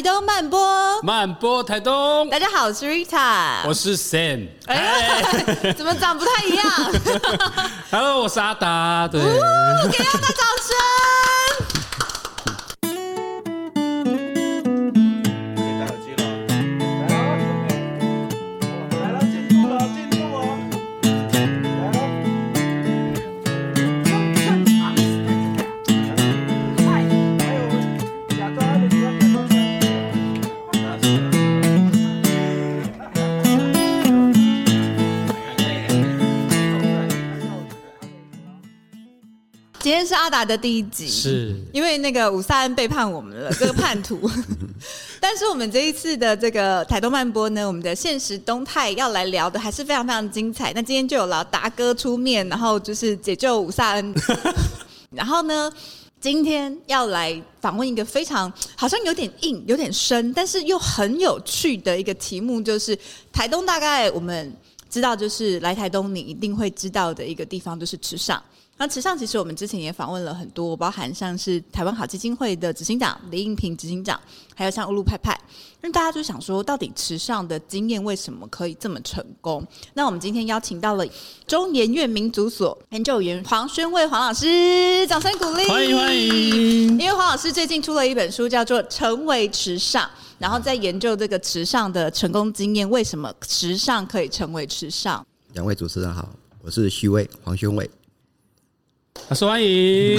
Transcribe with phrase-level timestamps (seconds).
[0.00, 2.26] 台东慢播，慢播台东。
[2.30, 4.48] 大家好，我是 Rita，我是 Sam。
[4.64, 5.22] 哎，
[5.62, 6.66] 哎怎么长不太一样？
[7.92, 9.06] Hello，我是阿达。
[9.12, 10.74] 对，给大家掌声。
[40.10, 44.28] 是阿达的第一集，是因为那个五卅恩背叛我们了，这个叛徒。
[45.20, 50.72] 但是我们这一次的这个台东漫播呢，我们的现实动态要来聊的还是非常非常精彩。
[50.74, 54.12] 那今天就有劳达哥出面，然后就是解救五卅恩。
[55.14, 55.72] 然后呢，
[56.20, 62.98] 今天要来访问一个非常好像有点硬、有点深，但是又很有趣的一个题目，就是
[63.32, 64.52] 台东大概我们
[64.90, 68.42] 知道，就是来台东你一定会知道的一个地方，就是池上。
[68.80, 74.18] 那池上其实我们之前也访问了很多，包含像是台湾好基金会的执行长李应平执行长，
[74.54, 75.38] 还有像乌鲁派派，
[75.82, 79.62] 那大家就想说，到底池上的经验为什么可以这么成功？
[79.92, 81.04] 那我们今天邀请到了
[81.46, 86.98] 中研院民族所研究员黄宣卫黄老师，掌声鼓励，欢迎欢迎。
[86.98, 90.04] 因为黄老师最近出了一本书，叫做《成为池上》，
[90.38, 95.22] 然后在研究这个池上的成功经验，为什么池上可以成为池上？
[95.52, 96.26] 两位主持人好，
[96.62, 97.90] 我是徐威黄宣卫。
[99.28, 100.18] 他说：“欢迎，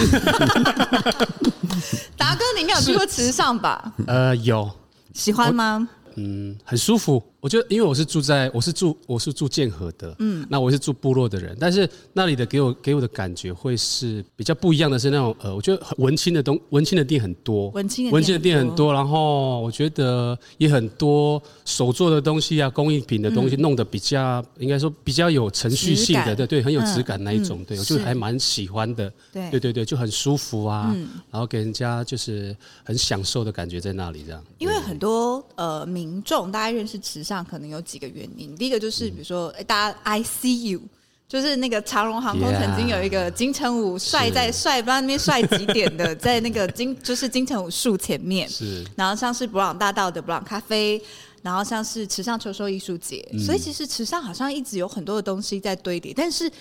[2.18, 3.92] 达哥，你应该有去过池上吧？
[4.08, 4.70] 呃，有，
[5.14, 5.88] 喜欢吗？
[6.16, 29.50] 嗯，很舒服。”我觉得，因为我是住在，我是住，我是住建河的，嗯，那我是住部落的人，但是那里的给我给我的感觉会是比较不一样的，是那种呃，我觉得很文青的东，文青的店很多，文青文青的店很多，然后我觉得也很多手做的东西啊，工艺品的东西弄得比较，应该说比较有程序性的，对对，很有质感那一种，对我就还蛮喜欢的，对。
[29.50, 30.96] 对对对，就很舒服啊，
[31.32, 34.44] 然后给人家就是很享受的感觉在那里这样。
[34.60, 37.31] 因为很多呃民众大家认识池上。
[37.32, 40.82] 上可能有几个原因，第一个就是比如说，哎，大家 I see you，
[41.30, 51.02] 就是那个长荣航空曾经有一个金城武帅在帅不知道那边帅几点的， 在那个金就是金城武树前面，是，然后像是布朗大道的布朗咖啡，
[51.42, 56.52] 然后像是池上秋收艺术节，所以其实池上好像一直有很多的东西在堆叠，但是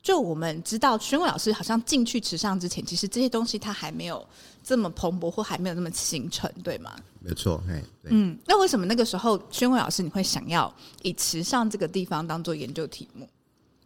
[0.00, 4.24] 就我们知道，宣伟老师好像进去池上之前，其实这些东西他还没有
[4.62, 6.94] 这么蓬勃，或还没有那么形成，对吗？
[7.20, 10.72] 没错，哎，嗯，那为什么那个时候宣伟老师你会想要
[11.02, 13.28] 以池上这个地方当做研究题目？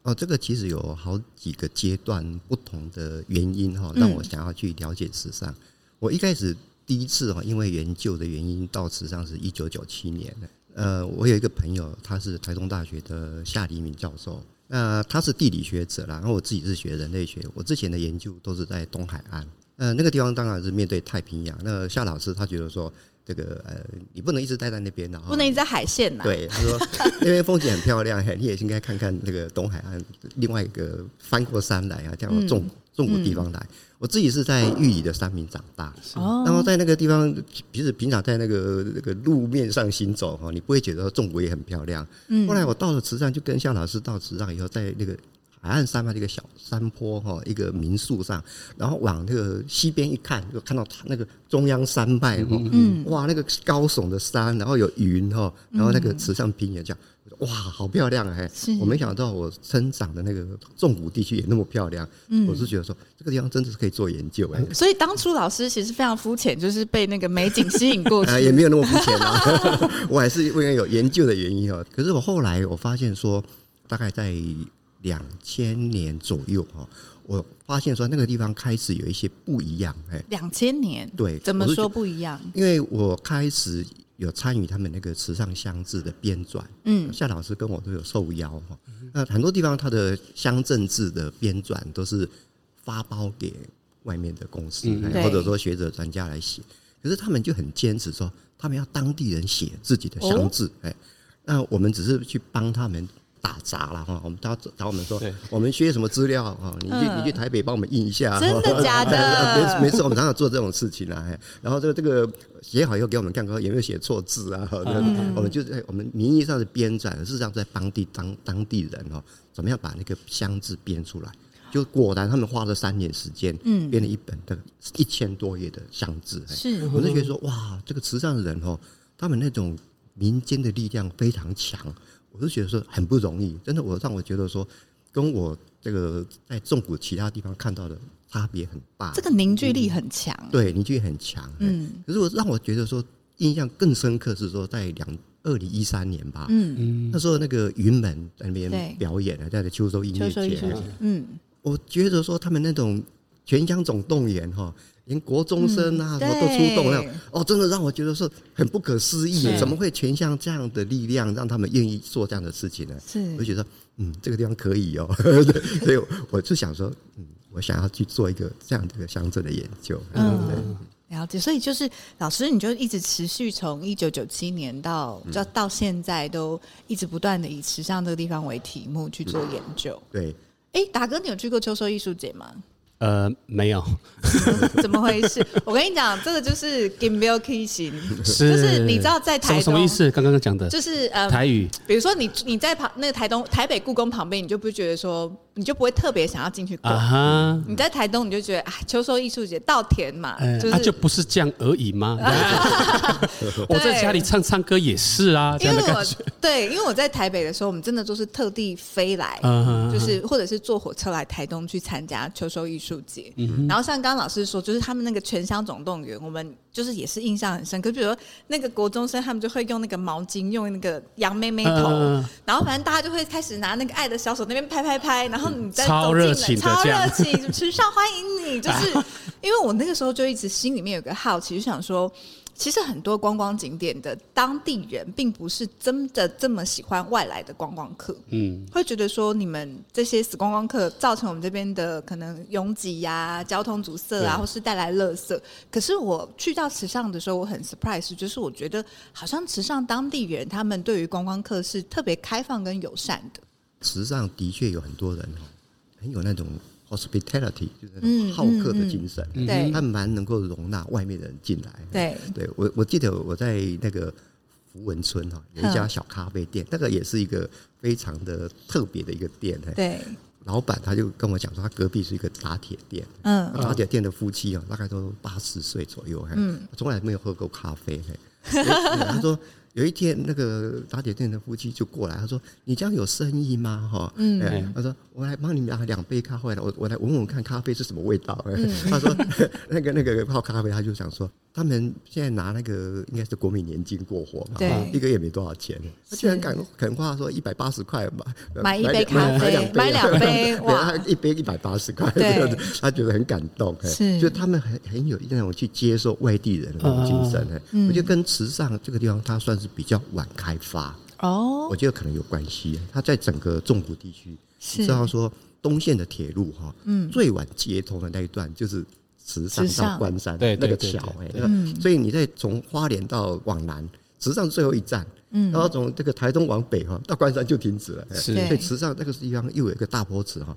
[0.03, 5.51] 哦，这个其实有好几个阶段不同的原因哈，让我想要去了解池上。
[5.51, 5.57] 嗯、
[5.99, 10.35] 我一开始第一次哈，因为研究的原因到池上是一九九七年。
[10.75, 21.59] 呃，我有一个朋友，他是台东大学的夏黎明教授，那他是地理学者啦，然后我自己是学人类学，我之前的研究都是在东海岸，呃，那个地方当然是面对太平洋。
[21.63, 22.93] 那夏老师他觉得说。
[23.27, 23.77] 这个呃，
[24.13, 26.23] 你不能一直待在那边的，不能一直在海线呐。
[26.23, 26.79] 对，他说
[27.23, 29.99] 那边风景很漂亮，你也应该看看那个东海岸
[30.35, 33.67] 另外一个翻过山来啊，叫纵纵谷地方来。
[33.99, 37.35] 我自己是在玉里的山民长大，然后在那个地方，
[37.73, 42.07] 其实平常在那个那个路面上行走哈，你不会觉得纵谷也很漂亮。
[42.47, 45.17] 后来我到了池上，就跟夏老师到池上以后，在那个。
[45.65, 48.45] 海岸山脉这个小山坡哈，一个民宿上，
[48.77, 56.99] 然后往那个西边一看，就看到它那个中央山脉哈，嗯，哇，那个高耸的山，然后有云哈，然后那个池上平原这样，
[57.39, 58.47] 哇，好漂亮哎！
[58.79, 64.63] 我没想到我生长的那个纵谷地区也那么漂亮，嗯，我是觉得说这个地方真的是可以做研究哎。
[64.75, 71.83] 所以当初老师其实非常肤浅，就是被那个美景吸引过去， 也没有那么肤浅啊， 我还是因为有研究的原因哦。
[71.91, 73.43] 可是我后来我发现说，
[73.89, 74.31] 大概在。
[75.05, 76.89] 两千年左右哈，
[77.25, 80.23] 我发现说那个地方开始有一些不一样哎。
[80.31, 82.41] 两千年对，怎么说不一样？
[82.55, 83.85] 因为我开始
[84.17, 88.79] 有参与他们那个池上乡志的编纂，嗯，夏老师跟我都有受邀哈。
[89.13, 92.27] 那很多地方他的乡镇志的编纂都是
[92.83, 93.53] 发包给
[94.05, 94.89] 外面的公司，
[95.23, 96.63] 或者说学者专家来写，
[97.03, 100.97] 可是他们就很坚持说，他们要当地人写自己的乡志，哎，
[101.45, 103.07] 那我们只是去帮他们。
[103.45, 105.21] 打杂了哈，我们他找我们说，
[105.51, 109.13] 我们缺什么资料哈，你去你去台北帮我们印一下，真的假的？
[109.79, 111.29] 没没事，我们常常做这种事情啊。
[111.61, 112.27] 然后这个这个
[112.63, 114.67] 写好以后给我们看看有没有写错字啊。
[115.37, 121.31] 我们就在我们名义上是编撰，事实上在当地当当地人哦，怎么样把那个乡志编出来？
[121.71, 124.57] 就果然他们花了三年时间，嗯，编了一本的
[124.97, 126.41] 一千多页的乡志。
[126.49, 128.79] 是，我就觉得说，哇，这个慈善的人哦，
[129.19, 129.77] 他们那种
[130.15, 131.81] 民间的力量非常强，
[132.35, 134.67] 我是觉得说很不容易，真的，我让我觉得说，
[135.11, 137.99] 跟我这个在纵谷其他地方看到的
[138.29, 139.13] 差别很大。
[139.15, 141.51] 这个凝聚力很强，对，凝聚力很强。
[141.59, 143.03] 嗯，可是我让我觉得说，
[143.39, 145.19] 印象更深刻是说，在两。
[145.47, 150.59] 二零一三年吧，嗯嗯，那时候那个云门在那边表演了，在那秋收音乐节，
[151.01, 151.23] 嗯，
[151.61, 153.03] 我觉得说他们那种
[153.45, 154.75] 全乡总动员哈，
[155.07, 162.95] 连国中生啊什么都出动了，哦，真的让我觉得是很不可思议，怎么会全像这样的力量让他们愿意做这样的事情呢？
[163.07, 163.67] 是，我就觉得
[163.97, 165.09] 嗯，这个地方可以哦，
[165.85, 165.99] 所以
[166.31, 170.77] 我就想说，嗯，我想要去做一个这样的一个乡镇的研究，嗯。
[171.11, 180.03] 了解，所以就是老师，你就一直持续从一九九七年到就到现在，都一直不断的以池上这个地方为题目去做研究。
[180.11, 180.35] 嗯、对，
[180.73, 182.53] 哎、欸，达哥，你有去过秋收艺术节吗？
[182.99, 183.85] 呃，没有，
[184.81, 185.45] 怎么回事？
[185.65, 187.93] 我跟你讲，这个就是金标 K 型，
[188.25, 190.11] 就是你知道在台东什么意思？
[190.11, 191.69] 刚刚讲的，就是呃台语。
[191.87, 196.93] 比如说你你在旁那个台东台北故宫旁边，你就不觉得说，你就不会特别想要进去逛。
[196.93, 202.19] Uh huh、你在台东，你就觉得啊，秋收艺术节稻田嘛，欸、就是、啊、就不是这样而已吗？
[203.69, 206.17] 我在家里唱唱歌也是啊，这样的感觉。
[206.41, 212.95] 对，因为我在台北的时候，我们真的都是特地飞来，uh 就是或者是坐火车来台东去参加秋收艺术。
[213.07, 213.31] 节，
[213.69, 217.91] 然后像刚刚老师说，就是他们那个全乡总动员，我们就是也是印象很深刻。
[217.91, 218.17] 比如说
[218.49, 221.89] 那个国中生，他们就会用那个毛巾，用那个羊妹妹头，
[222.45, 228.61] 然后反正大家就会开始拿那个爱的小手那边拍拍拍，然后你再走进来，超热情，池上欢迎你。
[228.61, 228.89] 就是
[229.41, 232.13] 因为我那个时候就一直心里面有个好奇，就想说。
[232.55, 245.39] 其实很多观光景点的当地人，并不是真的这么喜欢外来的观光客，嗯，会觉得说你们这些死观光客造成我们这边的可能拥挤呀、交通阻塞啊，对或是带来垃圾。
[245.71, 253.41] 可是我去到池上的时候，我很 surprise，就是我觉得好像池上当地人他们对于观光客是特别开放跟友善的。
[253.81, 255.29] 池上的确有很多人
[256.01, 256.47] 很有那种。
[256.97, 261.73] Hospitality 就是好客的精神，嗯嗯嗯、他蛮能够容纳外面的人进来。
[261.91, 264.13] 对，对我我记得我在那个
[264.73, 267.49] 福文村哈，有一家小咖啡店，那个也是一个
[267.81, 269.61] 非常的特别的一个店。
[269.75, 270.01] 对，
[270.45, 278.01] 老板他就跟我讲说，他隔壁是一个打铁店，嗯，打铁店的夫妻啊，大概都八十岁左右，嗯，从来没有喝过咖啡，
[278.45, 279.39] 他说。
[279.75, 286.55] 有一天，那个打铁店的夫妻就过来，他说：“你这样有生意吗？”哈，嗯，他说：“我来帮你拿两杯咖啡。
[286.55, 288.45] 来，我我来闻闻看咖啡是什么味道。”
[288.89, 289.13] 他说
[289.69, 294.61] ：“那个那个泡咖啡，他就想说，他们现在拿那个应该是国民年金过活嘛，
[294.93, 295.77] 一个月没多少钱，
[296.09, 302.09] 他居然敢肯花说一百八十块买买一杯咖啡，买两杯， 哇，一杯一百八十块，
[302.81, 309.64] 他觉得很感动，是，就他们很很有那种去接受外地人的那种精神，我觉得跟慈善这个地方，他算是。
[309.75, 312.79] 比较晚开发哦，我觉得可能有关系。
[312.93, 315.33] 它在整个纵谷地区，知道说
[315.63, 318.85] 东线的铁路哈，嗯，最晚接通的那一段就是
[319.25, 321.31] 池上到关山那个桥，哎，
[321.81, 328.07] 所以你在从花莲到往南，池上最后一站，嗯，然后从这个台东往北哈，到关山就停止了。
[328.13, 330.55] 是，所以池上那个地方又有一个大坡池哈，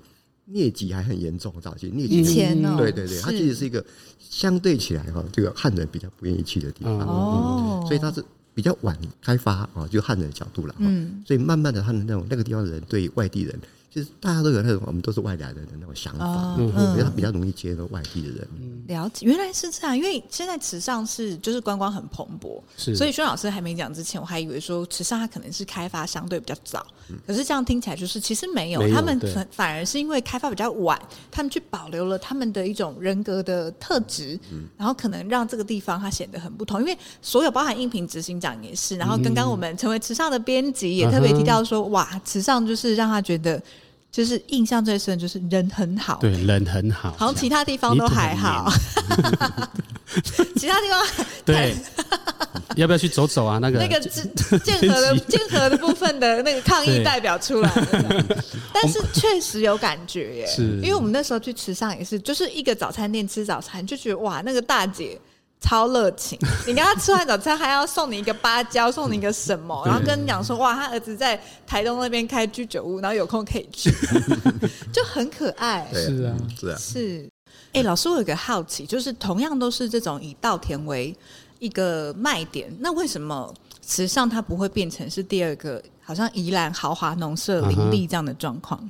[0.50, 3.82] 疟疾还很严重，早期疟疾，以前哦，对对对，它其实是一个
[4.18, 6.98] 相对起来哈，这个汉人比较不愿意去的地方。
[6.98, 8.22] 哦，所以它是。
[8.58, 13.56] 比较晚开发啊，就汉人的角度了，嗯，所以慢慢的，汉人那种那个地方的人对外地人。
[13.90, 18.48] 其实大家都有那种，我们都是外来人的那种想法，嗯，我觉得他比较容易接受外地的人。
[18.86, 19.96] 了解，原来是这样。
[19.96, 22.94] 因为现在池上是就是观光很蓬勃，是。
[22.94, 26.86] 所以轩老师还没讲之前，我还以为说池上它可能是开发相对比较早，
[27.26, 34.38] 可是这样听起来就是其实没有，他们反反而是因为开发比较晚，他们去保留了他们的一种人格的特质，
[34.76, 36.80] 然后可能让这个地方它显得很不同。
[36.80, 43.62] 因为所有包含应聘执行长也是，然后刚刚我们成为池上的编辑也特别提到说，哇，池上就是让他觉得。
[44.10, 48.72] 就是印象最深，就是人很好，对，人很好，好像其他地方都还好，
[50.56, 51.76] 其他地方 对，
[52.76, 53.58] 要不要去走走啊？
[53.58, 53.78] 那个？
[53.78, 58.26] 那个剑河的 剑河的部分的那个抗议代表出来了，
[58.72, 60.62] 但是确实有感觉耶，是。
[60.82, 65.18] 因为我们那时候去池上也是，就是一个早餐店吃早餐，就觉得哇，那个大姐。
[65.60, 66.38] 超热情！
[66.66, 69.82] 你跟他吃完早餐，还要送你一个芭蕉，送你一个什么？
[69.86, 73.90] 然后跟你讲说，哇，他儿子在台东那边开居酒屋，然后有空可以去，
[74.92, 75.88] 就很可爱。
[75.92, 77.30] 是啊，是啊，是。
[77.72, 81.14] 哎，老师，我有个好奇，就是同样都是这种以稻田为
[81.58, 83.52] 一个卖点，那为什么
[83.84, 88.88] 池上它不会变成是第二个，好像宜兰豪华农舍林立这样的状况？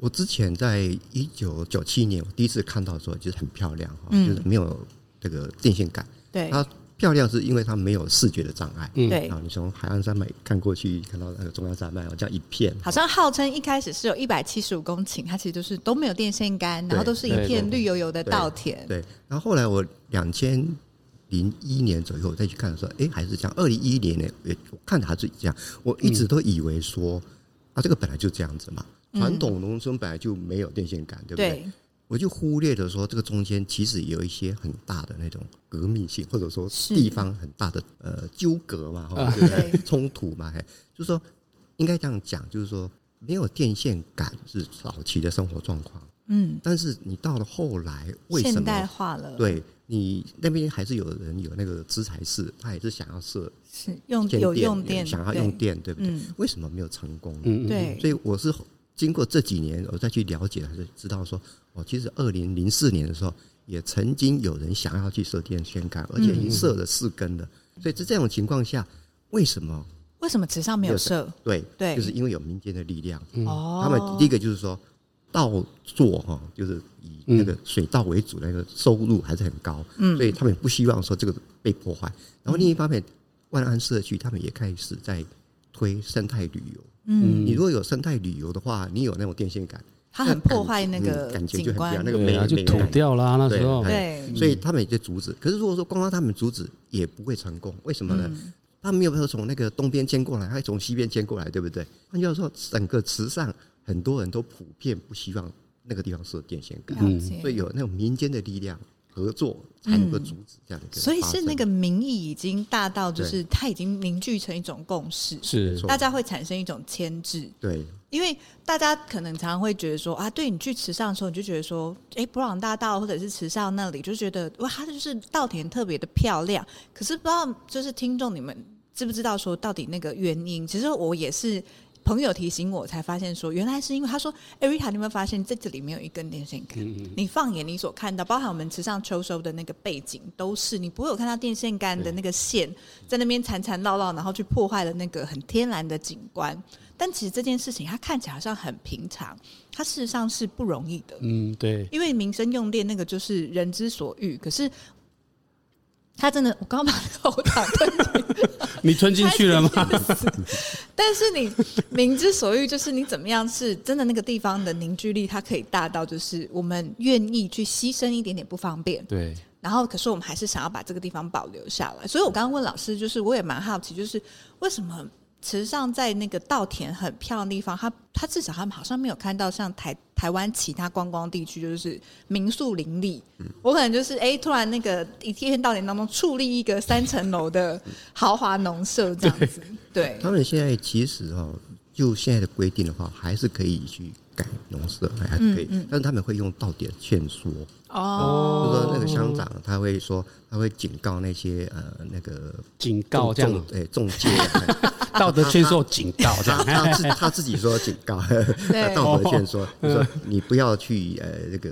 [0.00, 0.80] 我之前在
[1.12, 4.78] 一九九七年，我第一次看到的时候，就是很漂亮哈，嗯、就是没有
[5.22, 6.04] 这个电线杆。
[6.32, 8.90] 对，它漂亮是因为它没有视觉的障碍。
[8.94, 9.28] 嗯，对。
[9.28, 12.74] 啊，你从海岸山脉看过去，看到那个中央山脉，这样一片。
[12.82, 18.84] 好像号称一开始是有一百七十五公顷，它其实就是都没有电线杆，然后都是一片绿油油的稻田。
[18.86, 20.66] 对，然后后来我两千
[21.28, 23.52] 零一年左右再去看的时候，哎，还是这样。
[23.56, 25.56] 二零一一年呢，也我看还是这样。
[25.82, 27.22] 我一直都以为说，嗯、
[27.74, 28.84] 啊，这个本来就这样子嘛。
[29.14, 31.50] 传统农村本来就没有电线杆，对不对？
[31.50, 31.72] 对，
[32.12, 39.80] 我就忽略了说，这个中间其实有一些很大的那种革命性，或者说地方很大的呃纠葛嘛，哈，对不对？
[39.82, 40.52] 冲突嘛，
[40.94, 41.18] 就是说
[41.78, 49.34] 应该这样讲，就是说没有电线杆是早期的生活状况，嗯，但是你到了后来，为什么现代化了？
[49.38, 56.10] 对，你那边还是有人有那个资材室，他也是想要设是用有用电，想要用电，对不对？
[56.10, 57.34] 嗯、为什么没有成功？
[57.44, 58.52] 嗯，对，所以我是。
[58.94, 61.40] 经过这几年，我再去了解，还是知道说，
[61.74, 63.32] 哦，其实二零零四年的时候，
[63.66, 67.48] 也曾经有人想要去设电线杆，而且已经设了四根了。
[67.80, 68.86] 所以在这种情况下，
[69.30, 69.84] 为什么？
[70.20, 71.28] 为什么池上没有设？
[71.42, 73.20] 对对，就是因为有民间的力量。
[73.46, 74.78] 哦，他们第一个就是说，
[75.32, 75.50] 稻
[75.84, 79.84] 作哈，就是以那个水稻为主，那个收入还是很高。
[79.96, 82.12] 嗯，所以他们不希望说这个被破坏。
[82.44, 83.02] 然后另一方面，
[83.50, 85.24] 万安社区他们也开始在
[85.72, 86.80] 推生态旅游。
[87.06, 93.82] 嗯，你如果有生态旅游的话，你有那种电线杆，它很破坏那个感觉就很不一样，那个美啊就土掉啦那时候。
[93.82, 95.32] 对，所以他们也在阻止。
[95.40, 98.30] 可是如果说光光他们阻止也不会成功，为什么呢？
[98.82, 101.86] 他们没有办法从那个东边迁过来，还从西边迁过来，对不对？
[102.10, 103.54] 换句话说，整个池上
[103.84, 105.50] 很多人都普遍不希望
[105.84, 106.98] 那个地方设电线杆，
[107.40, 108.78] 所以有那种民间的力量。
[109.14, 117.46] 合作才能够阻止这样的、嗯，所以是那个民意已经大到，就是它已经凝聚成一种共识，是大家会产生一种牵制。
[117.60, 126.66] 对，因为大家可能常常会觉得说啊，对你去池上的时候，你就觉得说，哎，布朗大道或者是池上那里，就觉得哇，它就是稻田特别的漂亮。
[126.94, 128.56] 可是不知道，就是听众你们
[128.94, 130.66] 知不知道说，到底那个原因？
[130.66, 131.62] 其实我也是。
[132.04, 136.78] 朋友提醒我，才发现说，原来是因为他说：“艾瑞塔，你有没有发现在这里没有一根电线杆？
[136.80, 142.72] 嗯嗯，你放眼你所看到，包含我们池上秋收的那个背景，都是你不会有看到电线杆的那个线
[143.06, 146.60] 在那边缠缠绕绕，然后去破坏了那个很天然的景观。
[146.96, 149.36] 但其实这件事情，它看起来好像很平常，
[149.72, 151.16] 它事实上是不容易的。
[151.20, 154.70] 嗯，对，因为民生用电那个就是人之所欲，可是。
[156.22, 158.24] 他真的，我刚刚把那个吞进，
[158.80, 159.70] 你吞进去了吗？
[160.94, 161.52] 但是你
[161.90, 169.04] 明之所欲，就是你怎么样是真的那个地方的凝聚力，它可以大到就是我们愿意去牺牲一点点不方便。
[169.06, 169.34] 对。
[169.60, 172.06] 然后，可是我们还是想要把这个地方保留下来。
[172.06, 174.22] 所以我刚刚问老师，就是我也蛮好奇，就是
[174.60, 175.04] 为什么？
[175.42, 183.22] 池上在那个稻田很漂亮的地方，他他至少他们好像没有看到像台台湾其他观光地区，就是民宿林立。
[183.38, 187.80] 嗯、我可能就是哎、欸，突然那个一片稻田当中矗立一个三层楼的
[188.12, 189.60] 豪华农舍这样子。
[189.92, 191.48] 对，对他们现在其实哈，
[191.92, 197.50] 就现在的规定的话，还是可以去改农舍，还是可以，嗯嗯、但是他们会用稻点劝说。
[197.88, 204.30] 哦，就说那个乡长他会说，他会警告那些呃那个警告这样，哎中介
[205.12, 208.16] 道德劝说警告这样，他自他自己说警告，
[208.96, 211.70] 道德劝说，就说你不要去呃那个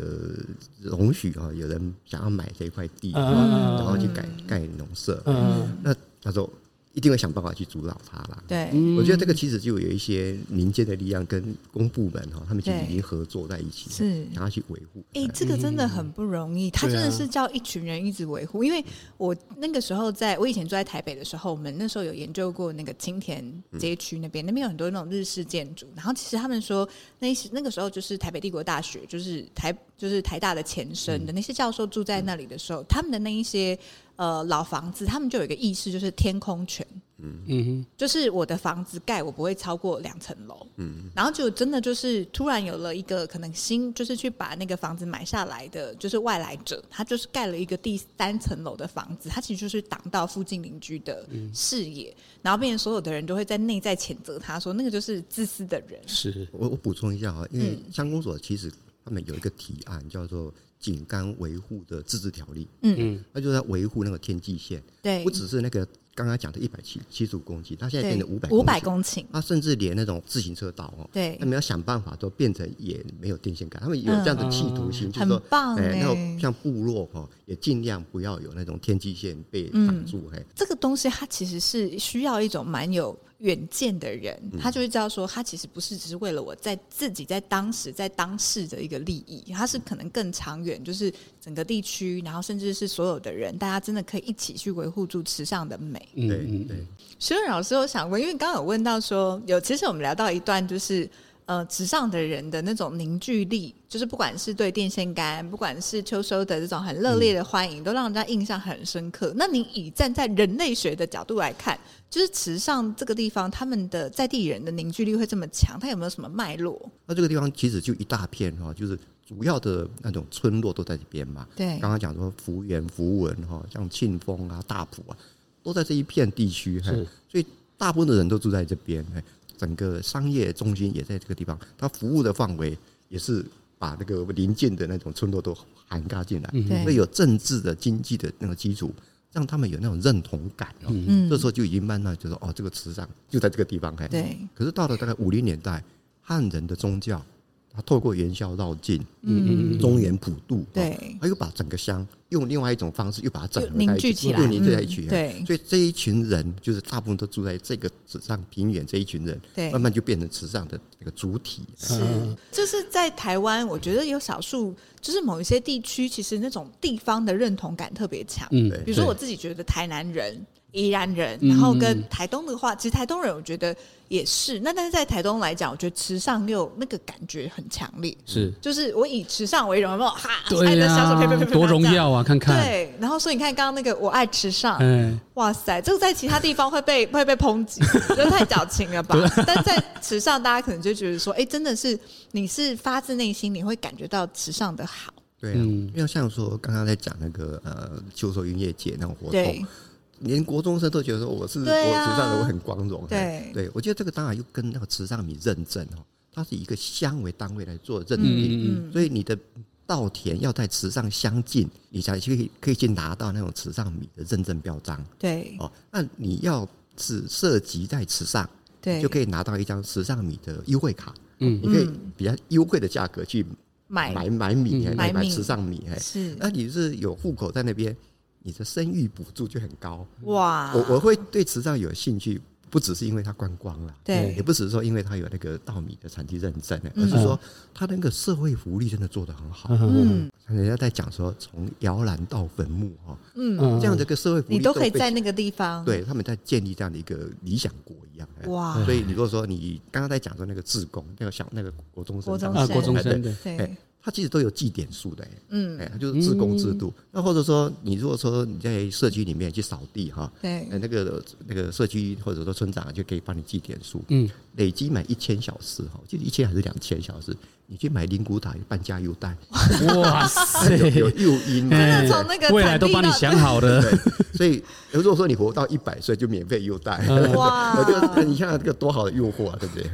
[0.83, 6.47] 容许啊有人想要买这一块地，然后去改盖农舍，嗯，那他说。
[6.93, 8.43] 一定会想办法去阻挠他啦。
[8.49, 15.03] 对，我觉得这个其实就有一些民间的力量跟公部门哈，他们其实已经合作在一起，是想要去维护。
[15.15, 18.65] 哎，这个真的很不容易，他真的是叫一群人一直维护。
[18.65, 18.85] 因为
[19.17, 23.45] 我那个时候在我以前住在台北的时候，我们那时候有研究过那个青田
[23.79, 25.87] 街区那边，那边有很多那种日式建筑。
[25.95, 26.89] 然后其实他们说，
[27.21, 33.79] 那些那个时候就是台北帝国大学，就是台就是台大的前身的那些教授住在那里的时候，他们的那一些。
[34.21, 36.87] 呃，老房子他们就有一个意识，就是天空权。
[37.23, 40.67] 嗯嗯，就是我的房子盖，我不会超过两层楼。
[40.77, 55.99] 嗯，然后就真的就是突然有了一个可能新，就是去把那个房子买下来的，就是外来者，他就是盖了一个第三层楼的房子，他其实就是挡到附近邻居的视野，嗯、然后变成所有的人都会在内在谴责他说，那个就是自私的人。
[56.07, 58.71] 是我我补充一下哈，因为乡公所其实
[59.03, 60.53] 他们有一个提案叫做。
[60.81, 62.97] 景观维护的自治条例，嗯。
[62.99, 83.17] 嗯，那就是要维护那个天际线，对，不只是那个刚刚讲的一百七七十五公顷，它现在变成五百五百公顷，它甚至连那种自行车道哦，对，他们要想办法都变成也没有电线杆，他们有这样的企图心，就是说，很棒哎，然后像部落哈，也尽量不要有那种天际线被挡住，哎，这个东西它其实是需要一种蛮有。
[83.41, 96.09] 远见的人，他就会知道说，他其实不是只是为了我在自己在当时在当世的一个利益，他是可能更长远，就是整个地区，然后甚至是所有的人，大家真的可以一起去维护住池上的美。
[96.15, 96.27] 对
[96.65, 96.87] 对。
[97.19, 101.09] 所以老师，我想问，因为刚刚有问到说，有其实我们聊到一段，就是
[101.47, 109.33] 呃，池上的人的那种凝聚力，就是不管是对电线杆，不管是秋收的这种很热烈的欢迎，嗯、都让人家印象很深刻。
[109.37, 111.77] 那你以站在人类学的角度来看，
[112.09, 116.81] 就是池上这个地方，他们的在地人的凝聚力会这么强，它有没有什么脉络？
[117.07, 121.49] 那这个地方其实就一大片哈，就是主要的那种村落都在这边嘛。
[121.57, 125.17] 对，刚刚讲说福源、福文哈，像庆丰啊、大埔啊，
[125.65, 126.81] 都在这一片地区。
[126.81, 127.45] 是，所以
[127.77, 129.05] 大部分的人都住在这边。
[129.61, 133.45] 整个商业中心也在这个地方，它服务的范围也是
[133.79, 135.55] 把那个邻近的那种村落都
[135.87, 136.51] 涵盖进来。
[136.51, 138.91] 对，所以有政治的、经济的那个基础。
[139.33, 144.09] 让他们有那种认同感哦，嗯，这时候就已经慢慢就说哦，这个池上就在这个地方开。
[144.09, 144.37] 对。
[144.53, 145.81] 可是到了大概五零年代，
[146.21, 147.25] 汉人的宗教，
[147.81, 155.07] 他透过元宵绕境，嗯嗯，中原普渡，对，他又把整个乡用另外一种方式又把它整合凝聚起来，凝聚在一起。
[155.07, 155.43] 对。
[155.47, 161.63] 所以这一群人就是大部分都住在这个纸上平原，这一群人，对，慢慢就变成池上的一个主体。
[161.79, 161.99] 是，
[162.53, 164.77] 就是在台湾，我觉得有少数。
[165.01, 168.47] 就是某一些地区，其实那种地方的认同感特别强。
[168.51, 170.39] 嗯，比如说我自己觉得台南人、
[170.73, 173.75] 宜兰人，然后跟台东的话，其实台东人我觉得
[174.09, 174.61] 也是。
[174.61, 178.17] 那但是在台东来讲，我觉得池上又那个感觉很强烈。
[178.25, 180.11] 是，就是我以池上为荣，有没有？
[180.11, 182.23] 哈，对呀，多荣耀啊！
[182.23, 182.63] 看看。
[182.63, 189.17] 对，然后所以你看刚刚那个我爱池上，嗯，哇塞，这个在其他地方会被 会被抨击，觉得太矫情了吧？
[189.47, 191.99] 但在池上，大家可能就觉得说，哎，真的是
[192.33, 194.87] 你是发自内心，你会感觉到池上的。
[194.87, 199.67] 好，对啊，因为像说刚刚在讲那个呃秋收音乐节那种活动，
[200.21, 203.07] 连国中生都觉得说我是我池上的，我很光荣。
[203.09, 209.37] 对，对我觉得这个当然又跟那个慈善米认证哦，它是以一个乡为单位来做认定，所以你的
[209.87, 215.05] 稻田要在慈上相近，你才可以可以去拿到那种慈上米的认证标章。
[215.19, 218.49] 对，哦，那你要只涉及在慈上，
[218.81, 223.45] 对，就可以拿到一张慈上米的优惠卡，嗯，你可以比较优惠的价格去。
[223.93, 224.13] 买。
[224.15, 226.37] 买买米，买买慈上米，哎，是。
[226.39, 227.97] 那你是有户口在那边，
[228.43, 230.07] 你的生育补助就很高。
[230.23, 230.73] 哇！
[230.75, 237.39] 我我会对慈善有兴趣，不只是因为它观光了，对，也不只是说因为它有那个稻米的产地认证，而是说
[237.75, 239.69] 它那个社会福利真的做得很好。
[239.71, 245.85] 嗯，人家在讲说从摇篮到坟墓哈，嗯，这样的一个社会福利你都可以在那个地方。
[245.85, 248.29] 对，他们在建立这样的一个理想国一样。
[248.47, 248.83] 哇！
[248.85, 254.03] 所以你如果说你刚刚在讲说那个志工，那个小那个国中生啊，国中生对，对。
[254.03, 256.91] 他其实都有计点数的，嗯，哎，他就是自工制度。
[257.13, 267.37] 那或者说，你如果说你在社区里面去扫地哈，对，那个那个社区或者说村长就可以帮你计点数，嗯，累积满一千小时哈，就一千还是两千小时，
[267.67, 269.37] 你去买灵骨塔半价优待，
[269.95, 273.83] 哇塞， 有诱因， 真的从那个未来都帮你想好了，
[274.33, 277.77] 所以如果说你活到一百岁就免费优待，哇，
[278.25, 279.91] 你看这个多好的诱惑啊，对不对？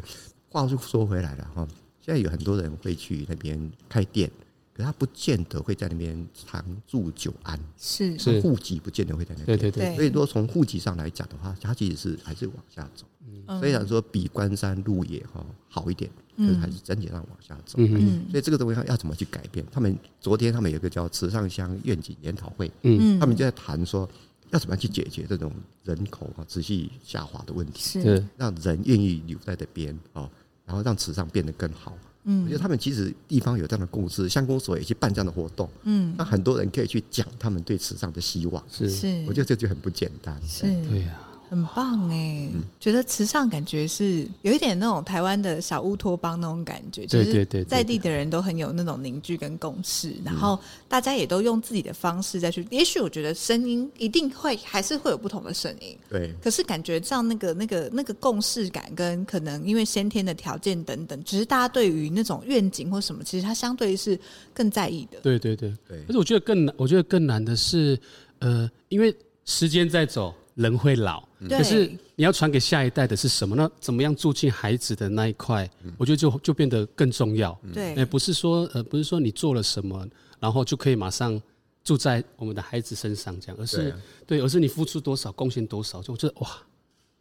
[0.49, 1.67] 话就说回来了哈。
[2.07, 4.31] 现在有很多人会去那边开店，
[4.73, 9.59] 可他不见得会在那边长住久安，是是，户籍不见得会在那边。
[9.59, 9.97] 对对对。
[9.97, 13.05] 所以说从户籍上来讲的话，它其实是还是往下走。
[13.27, 13.59] 嗯。
[13.59, 17.75] 虽然说比关山路野哈好一点，可是还是整体上往下走。
[17.79, 18.25] 嗯。
[18.31, 19.67] 所以这个东西要怎么去改变？
[19.73, 24.09] 他们昨天他们有一个叫池上乡愿景研讨会，嗯，他们就在谈说
[24.51, 30.31] 要怎么样去解决这种人口啊持续下滑的问题，是让人愿意留在这边啊。
[30.67, 31.97] 然后让池上变得更好。
[32.25, 35.71] 嗯，我觉得他们其实地方有这样的共识，乡公所也去办这样的活动。
[35.85, 38.63] 嗯，那很多人可以去讲他们对池上的希望。
[38.69, 38.85] 是，
[39.29, 40.37] 我觉得这就很不简单。
[40.45, 41.21] 是，对呀。
[41.49, 52.67] 很棒哎，嗯、觉得池上感觉是有一点那种台湾的小乌托邦那种感觉，就是在地的人都很有那种凝聚跟共识，然后大家也都用自己的方式再去。
[52.71, 56.35] 也许我觉得声音一定会还是会有不同的声音，对。
[56.43, 64.19] 可是感觉上那个那个那个共识感跟可能因为先天的条件等等，只是大家对于那种愿景或什么，其实它相对是
[64.53, 65.19] 更在意的。
[65.23, 66.03] 对对对对。
[66.07, 67.97] 可是我觉得更难，我觉得更难的是，
[68.41, 70.35] 呃，因为时间在走。
[70.57, 73.55] 人会老，可是你要传给下一代的是什么？
[73.55, 73.71] 呢？
[73.79, 75.71] 怎么样住进孩子的那一块？
[75.99, 77.57] 我觉得就就变得更重要。
[77.75, 80.07] 对，哎，不是说呃，不是说你做了什么，
[80.41, 81.41] 然后就可以马上
[81.85, 83.95] 住在我们的孩子身上这样，而是
[84.27, 86.51] 对，而是你付出多少，贡献多少，就觉得哇，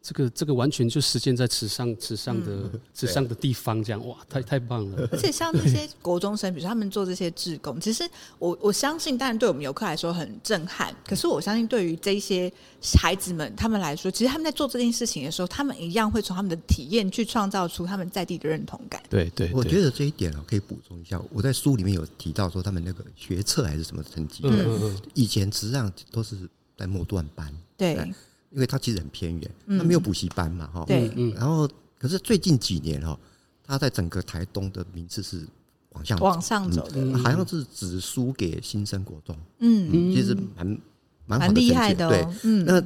[0.05, 5.09] 这个这个完全就实践在池上池上的 池上的地方，这样哇，太太棒了！
[5.11, 10.95] 而且像那些国中生，比如说他们做这些志工，其实我我相信，当然对我们游客来说很震撼。
[11.07, 12.53] 可是我相信，对于这些
[12.99, 19.01] 孩子们他们来说，其实他们在做这件事情的时候，他们一样会从他们的体验去创造出他们在地的认同感。
[19.09, 21.19] 对对，我觉得这一点啊，可以补充一下。
[21.31, 26.37] 我在书里面有提到说，他们那个学测还是什么成绩，嗯，以前实际上都是
[26.77, 27.97] 在末段班，对。
[28.55, 31.13] 因为他其实很偏远，他没有补习班嘛，哈、嗯。
[31.13, 33.19] 对，然后可是最近几年哈，
[33.61, 35.45] 他在整个台东的名次是
[35.89, 39.37] 往上往上走的，嗯、好像是只输给新生国中。
[39.59, 40.79] 嗯，其实蛮
[41.25, 42.09] 蛮厉害的、哦。
[42.09, 42.81] 对，嗯、那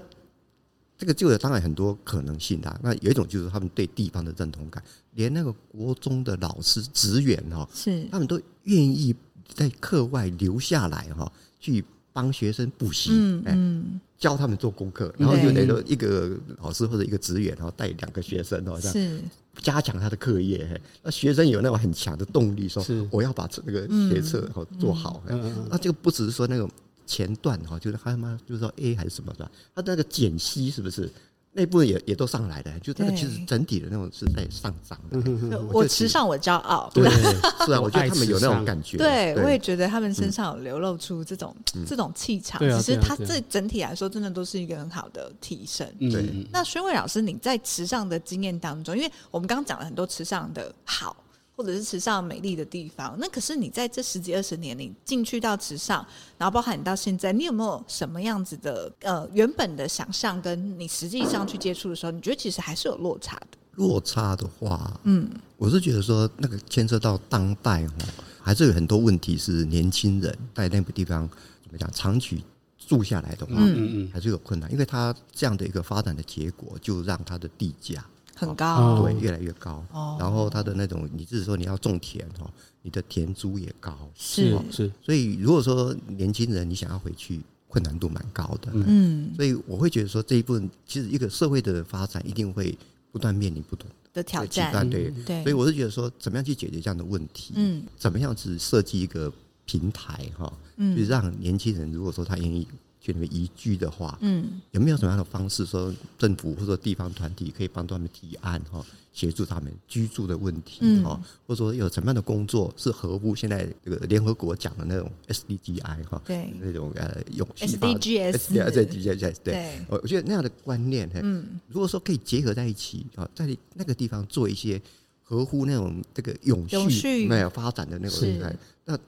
[0.98, 2.80] 这个就有当然很多可能性的。
[2.82, 9.16] 那有一种就是他们对地方的认同感，连那个国中的老师职员哈，是他们都愿意
[9.54, 13.12] 在课外留下来哈，去帮学生补习。
[13.14, 14.00] 嗯嗯。
[14.20, 19.22] 教他们做功课，然后就等于一个老师或者一个职员，然后带两个学生哦，这样
[19.62, 20.70] 加强他的课业。
[21.02, 25.24] 那学生有那种很强的动力，说我要把这个学测好做好。
[25.70, 26.70] 那这个不只是说那个
[27.06, 31.10] 前段哈，就是他妈就是说 A 还是什么的，他那个减息是不是？
[31.54, 35.60] 内部也也都上来的，就这个其实整体的那种是在上涨的。
[35.74, 37.10] 我时尚我骄傲，对，
[37.66, 38.98] 是啊，我觉得他们有那种感觉。
[38.98, 41.56] 对，我也觉得他们身上有流露出这种
[41.88, 42.60] 这种气场。
[42.80, 45.86] 其实他这整体来说，真的都是一个很好的提升。
[46.00, 46.48] 对。
[46.52, 51.16] 那宣伟老师，你在池上的经验当中，因为我们刚刚讲了很多池上的好。
[51.60, 63.58] 或者是池上美丽的地方，那可是你在这十几二十年，你进去到池上，然后包含你到现在，你有没有什么样子的呃原本的想象，跟你实际上去接触的时候，你觉得其实还是有落差的？
[63.76, 67.94] 落差的话，嗯，我是觉得说那个牵涉到当代哈，
[68.42, 71.28] 还是有很多问题是年轻人在那个地方
[71.62, 72.42] 怎么讲长期
[72.78, 78.02] 住下来的话，嗯嗯，还是有困难，因为它这样的一个发展的结果，就让它的地价。
[78.40, 79.84] 很高，对，越来越高。
[79.92, 82.50] 哦，然后它的那种，你就是说你要种田哈，
[82.82, 84.90] 你的田租也高，是是。
[85.04, 88.72] 所以如果说年轻人你想要回去，困难度蛮高的。
[88.74, 92.78] 嗯，所以我会觉得说这一部分其实一个社会的发展一定会
[93.12, 94.90] 不断面临不同的挑战。
[94.90, 95.44] 对对。
[95.44, 97.54] 所以我是觉得说，怎么样去解决这样的问题？
[97.58, 99.32] 嗯，怎么样子设计一个
[99.66, 100.52] 平台哈？
[100.78, 102.66] 嗯，就是让年轻人如果说他愿意。
[103.02, 124.82] 去那边移居的话，嗯，有没有什么样的方式说政府或者地方团体可以帮他们提案哈，协助他们居住的问题哈，或者说有什么样的工作是合乎现在这个联合国讲的那种 SDGI 哈，对，那种呃永续 SDGs，对，我我觉得那样的观念，嗯，如果说可以结合在一起啊，在那个地方做一些
[125.24, 129.00] 合乎那种这个永续没有发展的那种，那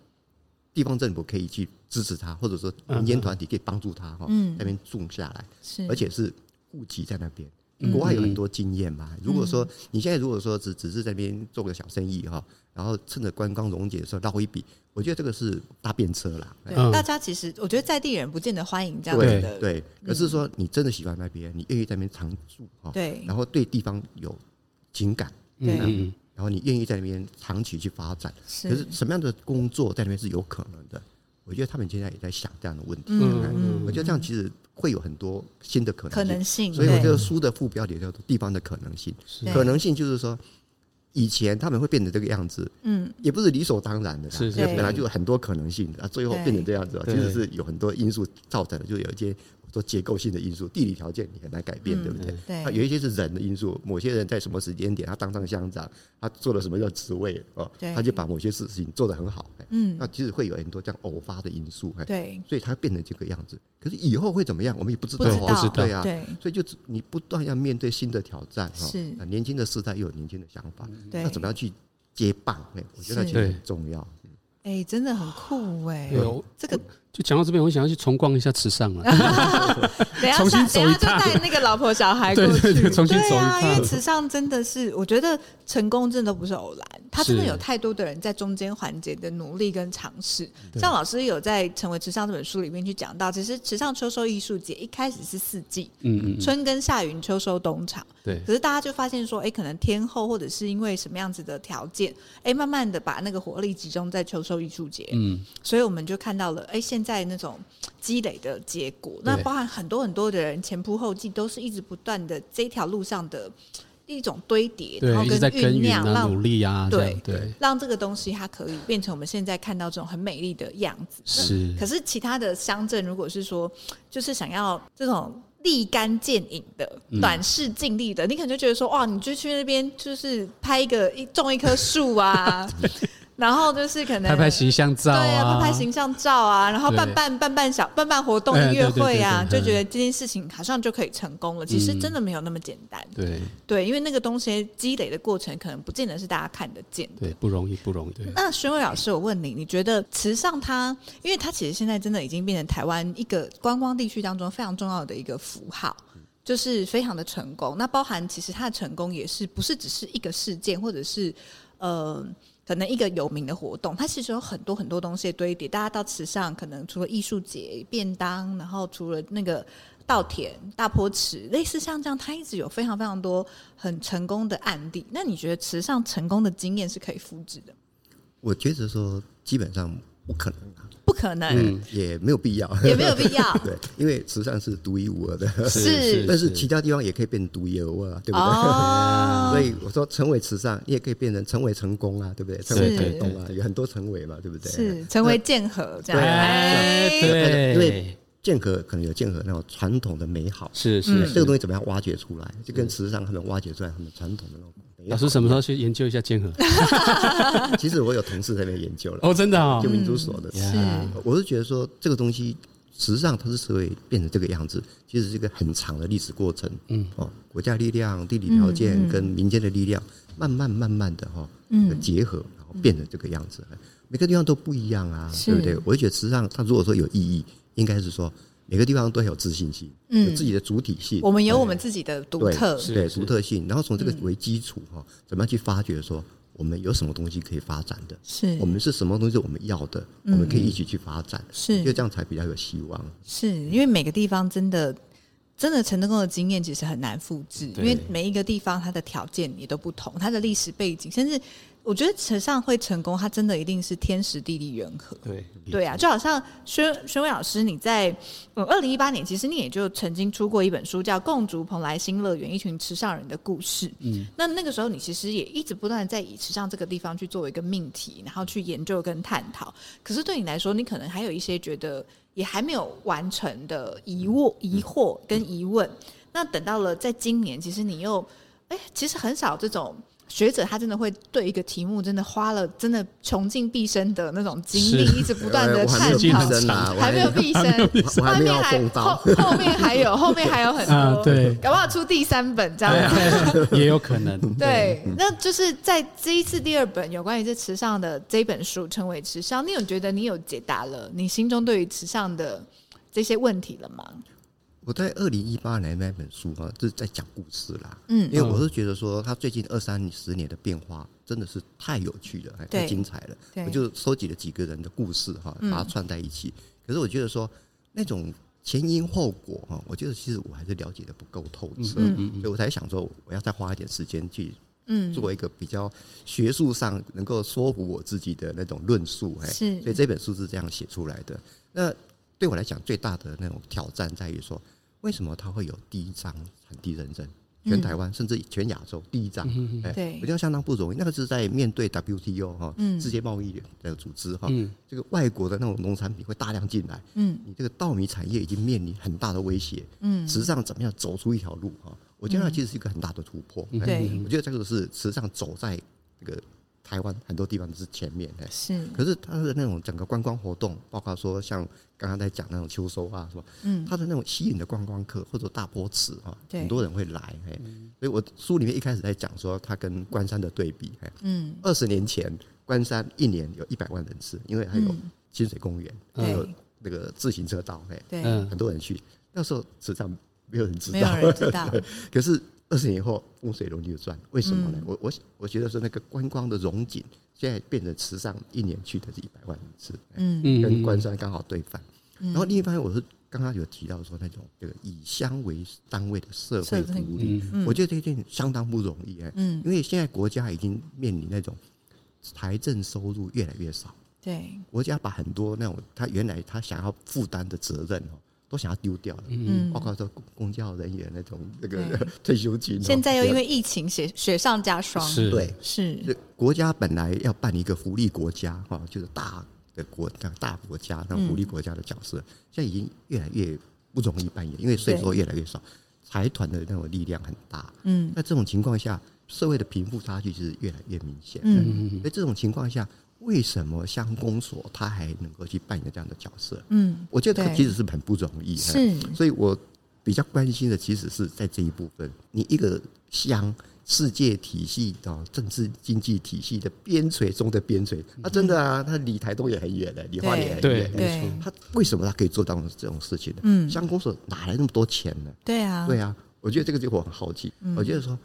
[0.74, 1.68] 地方政府可以去。
[1.92, 6.34] 支持他，或者说民间团体可以帮助他哈，嗯、那边住下来，是而且是
[6.72, 7.48] 户籍在那边。
[7.92, 9.10] 国外有很多经验嘛。
[9.14, 16.56] 嗯、如果说你现在如果说只只是在那边做个小生意哈，然后趁着观光溶解的时候捞一笔，我觉得这个是搭便车啦。
[16.94, 19.60] 大家其实我觉得在地人不见得欢迎这样子的。
[19.60, 24.34] 对，可是说你真的喜欢那边，你愿意在那边常住哈，对，然后对地方有
[24.94, 25.76] 情感，对，
[26.36, 31.02] 然后你愿意在那边长期去发展，是可是什么样的工作在那边是有可能的？
[31.44, 33.06] 我觉得他们现在也在想这样的问题。
[33.10, 36.24] 嗯，我觉得这样其实会有很多新的可能性。
[36.24, 36.74] 可能性。
[36.74, 39.14] 所以我觉得书的副标题叫做“地方的可能性”。
[39.54, 40.38] 可能性就是说，
[41.14, 44.30] 以前他们会变成这个样子，嗯，也不是理所当然的。
[44.30, 44.60] 是是。
[44.60, 49.36] 本来就有很多可能性啊，最后变成这样子，其实是有很多因素造成的，就有一些。
[49.72, 52.36] 做结构性的因素，地理条件你很难改变，对不对？
[52.46, 52.64] 对。
[52.74, 59.50] 有一些是人的因素，某些人在什么时间点他当上乡长，他做了什么样的职位哦，他就把某些事情做得很好。
[59.70, 59.96] 嗯。
[59.98, 61.96] 那其实会有很多这样偶发的因素。
[62.06, 62.42] 对。
[62.48, 65.26] 所以他变成这个样子，可是以后会怎么样，我们也不知道。
[65.26, 65.70] 不知道。
[65.70, 66.04] 对啊。
[66.04, 66.22] 对。
[66.42, 68.70] 所以就你不断要面对新的挑战。
[68.76, 69.02] 是。
[69.28, 70.88] 年轻的时代又有年轻的想法。
[71.10, 71.24] 对。
[71.24, 71.72] 那怎么样去
[72.14, 72.56] 接棒？
[72.76, 74.06] 哎，我觉得其实很重要。
[74.64, 76.12] 哎，真的很酷哎。
[76.14, 76.80] 有这个。
[77.14, 79.04] 就讲到这边，我想要去重逛一下池上了。
[80.22, 82.62] 等下，重新走一趟，就带那个老婆小孩过去。
[82.62, 83.50] 对对对，重新走一趟。
[83.50, 90.50] 啊，因为池上真的是，我觉得成功真的不是偶然，他真的有太多的人在中间环节的努力跟尝试。
[90.76, 98.06] 像老师有在《成为池上》这本书里面去讲到，其实池上秋收艺术节一开始是四季，嗯嗯，春耕夏耘秋收冬藏。
[98.24, 98.40] 对。
[98.48, 105.10] 可是大家就发现说，哎，可能天后或者是因为什么样子的条件，哎，慢慢的把那个活力集中在秋收艺术节。
[105.12, 105.42] 嗯。
[105.62, 107.60] 所以我们就看到了，哎，现在那种
[108.00, 113.50] 积累的结果，那包含很多很多的人前仆后继，都是一直不断的这条路上的
[114.06, 121.22] 一种堆叠，然后跟酝酿，让努力啊，对对，让这个东西它可以变成我们现在看到这种很美丽的样子。
[121.26, 123.72] 是，可是其他的乡镇，如果是说
[124.10, 125.34] 就是想要这种
[125.64, 132.68] 立竿见影的、短视尽力的，你可能就觉得说，哇，你就去那边就是拍一个一种一棵树啊。
[133.42, 141.66] 然后就是可能拍拍形象照，对啊，拍拍形象照啊，然后办办办办小办办活动音乐会啊，就觉得这件事情好像就可以成功了。
[141.66, 143.04] 其实真的没有那么简单。
[143.16, 147.22] 对对，因为那个东西积累的过程，可能不见得是大家看得见的。
[147.22, 148.14] 对，不容易，不容易。
[148.36, 155.98] 那宣伟老师，我问你，你觉得慈上它，因为它其实现在真的已经变成台湾一个观光地区当中非常重要的一个符号，
[156.46, 157.76] 就是非常的成功。
[157.76, 161.34] 那包含其实它的成功也是不是只是一个事件，或者是
[161.80, 162.24] 呃。
[162.72, 165.68] 可能一个有名的活动，它其实有很多很多东西堆叠。
[165.68, 169.66] 大家到池上，可能除了艺术节、便当，然后除了那个
[170.06, 175.06] 稻田、大坡池，类似像这样，它一直有非常非常多很成功的案例。
[175.12, 177.74] 那你觉得池上成功的经验是可以复制的？
[178.40, 179.94] 我觉得说基本上
[180.26, 180.88] 不可能啊。
[181.04, 183.44] 不可能，嗯，也没有必要，也没有必要。
[183.66, 188.40] 对，因为慈善是独一无二的，是，但是其他地方也可以变独一无二，对不对？
[188.40, 192.62] 哦、 所以我说成为慈善，你也可以变成成为成功啊，对不对？
[192.62, 194.72] 成为成功啊，有很多成为嘛，对不对？
[194.72, 198.18] 是成为剑河这样，对，因为。
[198.44, 202.52] 剑河可能有剑河那种传统的美好，是是，是，这个东西怎么样挖掘出来？
[202.64, 204.74] 就跟池上他们挖掘出来他们传统的那种。
[205.08, 206.52] 老师什么时候去研究一下剑河？
[207.78, 209.20] 其实我有同事在那边研究了。
[209.24, 210.50] 哦，真的啊、哦，就民族所的。
[210.54, 212.56] 嗯、是，我是觉得说这个东西，
[212.98, 216.70] 池上它是会变成这个样子，其实是一个很长的历史过程。
[216.90, 220.02] 嗯，哦，国家力量、地理条件跟民间的力量，
[220.38, 223.64] 慢慢慢慢的哈，嗯，结合，然后变成这个样子。
[224.08, 225.78] 每个地方都不一样啊，对不对？
[225.84, 227.44] 我就觉得池上它如果说有意义。
[227.76, 228.32] 应该是说，
[228.72, 231.20] 每个地方都有自信心，嗯，有自己的主体性。
[231.22, 233.68] 我们有我们自己的独特，对独特性。
[233.68, 238.18] 然后从这个为基础哈，怎么样去发掘说我们有什么东西可以发展的？
[238.24, 240.02] 是我们是什么东西我们要的？
[240.24, 243.06] 我们可以一起去发展，是，因为这样才比较有希望。
[243.26, 244.96] 是因为每个地方真的
[245.58, 251.38] 真的成功的经验其实很难复制，因为每一个地方它的条件也都不同，它的历史背景甚至。
[251.84, 255.18] 我觉得池上会成功，它真的一定是天时地利人和。
[255.24, 258.16] 对对啊，就好像宣宣伟老师，你在
[258.54, 263.88] 呃二零一八年，其实你也就曾经出过一本书，叫《共筑蓬莱新乐园：一群池上人的故事》。
[264.00, 269.74] 嗯，那那个时候你其实也一直不断在以池上这个地方去作为一个命题，然后去研究跟探讨。
[270.04, 275.90] 可是对你来说，你可能还有一些觉得也还没有完成的疑惑、疑惑跟疑问。
[276.32, 278.24] 那等到了在今年，其实你又
[278.68, 279.96] 哎，其实很少这种。
[280.32, 286.18] 学者他真的会对一个题目真的花了真的穷尽毕生的那种精力，一直不断的探
[286.66, 287.64] 讨，还没有毕生，
[288.24, 292.96] 外面还后后面还有 后面还有很多，对，搞不好出第三本这样。
[293.52, 294.40] 子 也有可能。
[294.56, 302.64] 对，那就是在这一次第二本有关于这池上的这本书，称为池上，你有觉得你有解答了你心中对于池上的
[303.12, 304.06] 这些问题了吗？
[304.84, 307.98] 我在二零一八年那本书哈，就是在讲故事啦。
[308.08, 313.38] 嗯，因为我是觉得说，他最近二三十年的变化真的是太有趣了，还太精彩了。
[313.66, 316.52] 我就收集了几个人的故事哈，把它串在一起。
[316.88, 317.50] 可是我觉得说，
[317.92, 321.94] 那种前因后果哈，我觉得其实我还是了解的不够透彻。
[321.98, 324.52] 嗯，所以我才想说，我要再花一点时间去，
[324.88, 325.92] 嗯，做一个比较
[326.26, 329.40] 学术上能够说服我自己的那种论述。
[329.44, 331.40] 是，所以这本书是这样写出来的。
[331.72, 331.94] 那
[332.42, 334.60] 对我来讲，最大的那种挑战在于说，
[335.02, 337.24] 为什么它会有第一张产地认证？
[337.64, 339.48] 全台湾甚至全亚洲第一张，
[339.84, 340.98] 哎，对，我觉得相当不容易。
[340.98, 344.50] 那个是在面对 WTO 哈，嗯世界贸易的组织哈，
[344.90, 351.96] 这个外国的那种农产品会大量进来，嗯，你这个稻米产业已经面临很大的威胁，嗯，池上怎么样走出一条路哈？
[352.18, 353.64] 我觉得那其实是一个很大的突破。
[353.86, 355.80] 对，我觉得这个是池上走在
[356.20, 356.42] 这个。
[356.92, 358.86] 台湾很多地方都是前面的，是。
[358.88, 363.44] 可是它的那种整个观光活动，包括说像刚刚在讲那种秋收啊，是吧？
[363.64, 363.86] 嗯。
[363.86, 367.34] 它的那种吸引的观光客或者大波池啊，很多人会来。
[367.98, 370.92] 所以我书里面一开始在讲说，它跟关山的对比。
[371.22, 371.56] 嗯。
[371.62, 374.94] 二十年前，关山一年有一百万人次，因为还有
[375.32, 376.46] 清水公园，还有
[376.80, 379.02] 那个自行车道，对，很多人去。
[379.32, 380.10] 那时候池上
[380.48, 381.74] 没有人知道，没有人知道。
[382.12, 382.42] 可是。
[382.72, 384.78] 二十年以后，风水轮流转，为什么呢？
[384.82, 387.04] 嗯、我我我觉得说那个观光的荣景，
[387.36, 391.84] 现在变成池上一年去的是一百万人次，嗯，跟关山刚好对反。
[392.20, 401.54] 嗯、然后另一方面，我是刚刚有提到说那种这个以乡为单位的社会福利，嗯、我觉得这件相当不容易哎，嗯，因为现在国家已经面临那种
[402.22, 408.16] 财政收入越来越少，对，国家把很多那种他原来他想要负担的责任哦。
[408.52, 416.18] 都想要丢掉了，嗯，包括说公交人员那种那个 退休金，现在又因为疫情雪雪上加霜，是，对，是。
[416.36, 419.42] 国家本来要办一个福利国家哈，就是大
[419.74, 422.18] 的国大国家那种福利国家的角色，
[422.52, 423.58] 现在已经越来越
[423.94, 425.62] 不容易扮演，因为税收越来越少，
[426.04, 427.74] 财团的那种力量很大。
[427.84, 431.42] 嗯，那这种情况下，社会的贫富差距是越来越明显。
[431.46, 432.86] 嗯，在这种情况下，
[433.22, 436.62] 为什么乡公所他还能够去扮演这样的角色？
[436.70, 438.56] 嗯，我觉得他其实是很不容易。
[438.56, 439.58] 是，所以我
[440.04, 442.80] 比较关心的其实是在这一部分，你一个
[443.10, 443.54] 乡。
[443.84, 451.40] 世界体系的政治经济体系的边陲中的边陲，啊，真的啊，他离台东也很远的，离花莲也很远。
[451.42, 453.40] 他为什么他可以做到这种事情呢？
[453.42, 455.32] 嗯，乡公所哪来那么多钱呢？
[455.44, 457.52] 对啊，对啊，我觉得这个就我很好奇。
[457.62, 458.18] 嗯、我觉得说，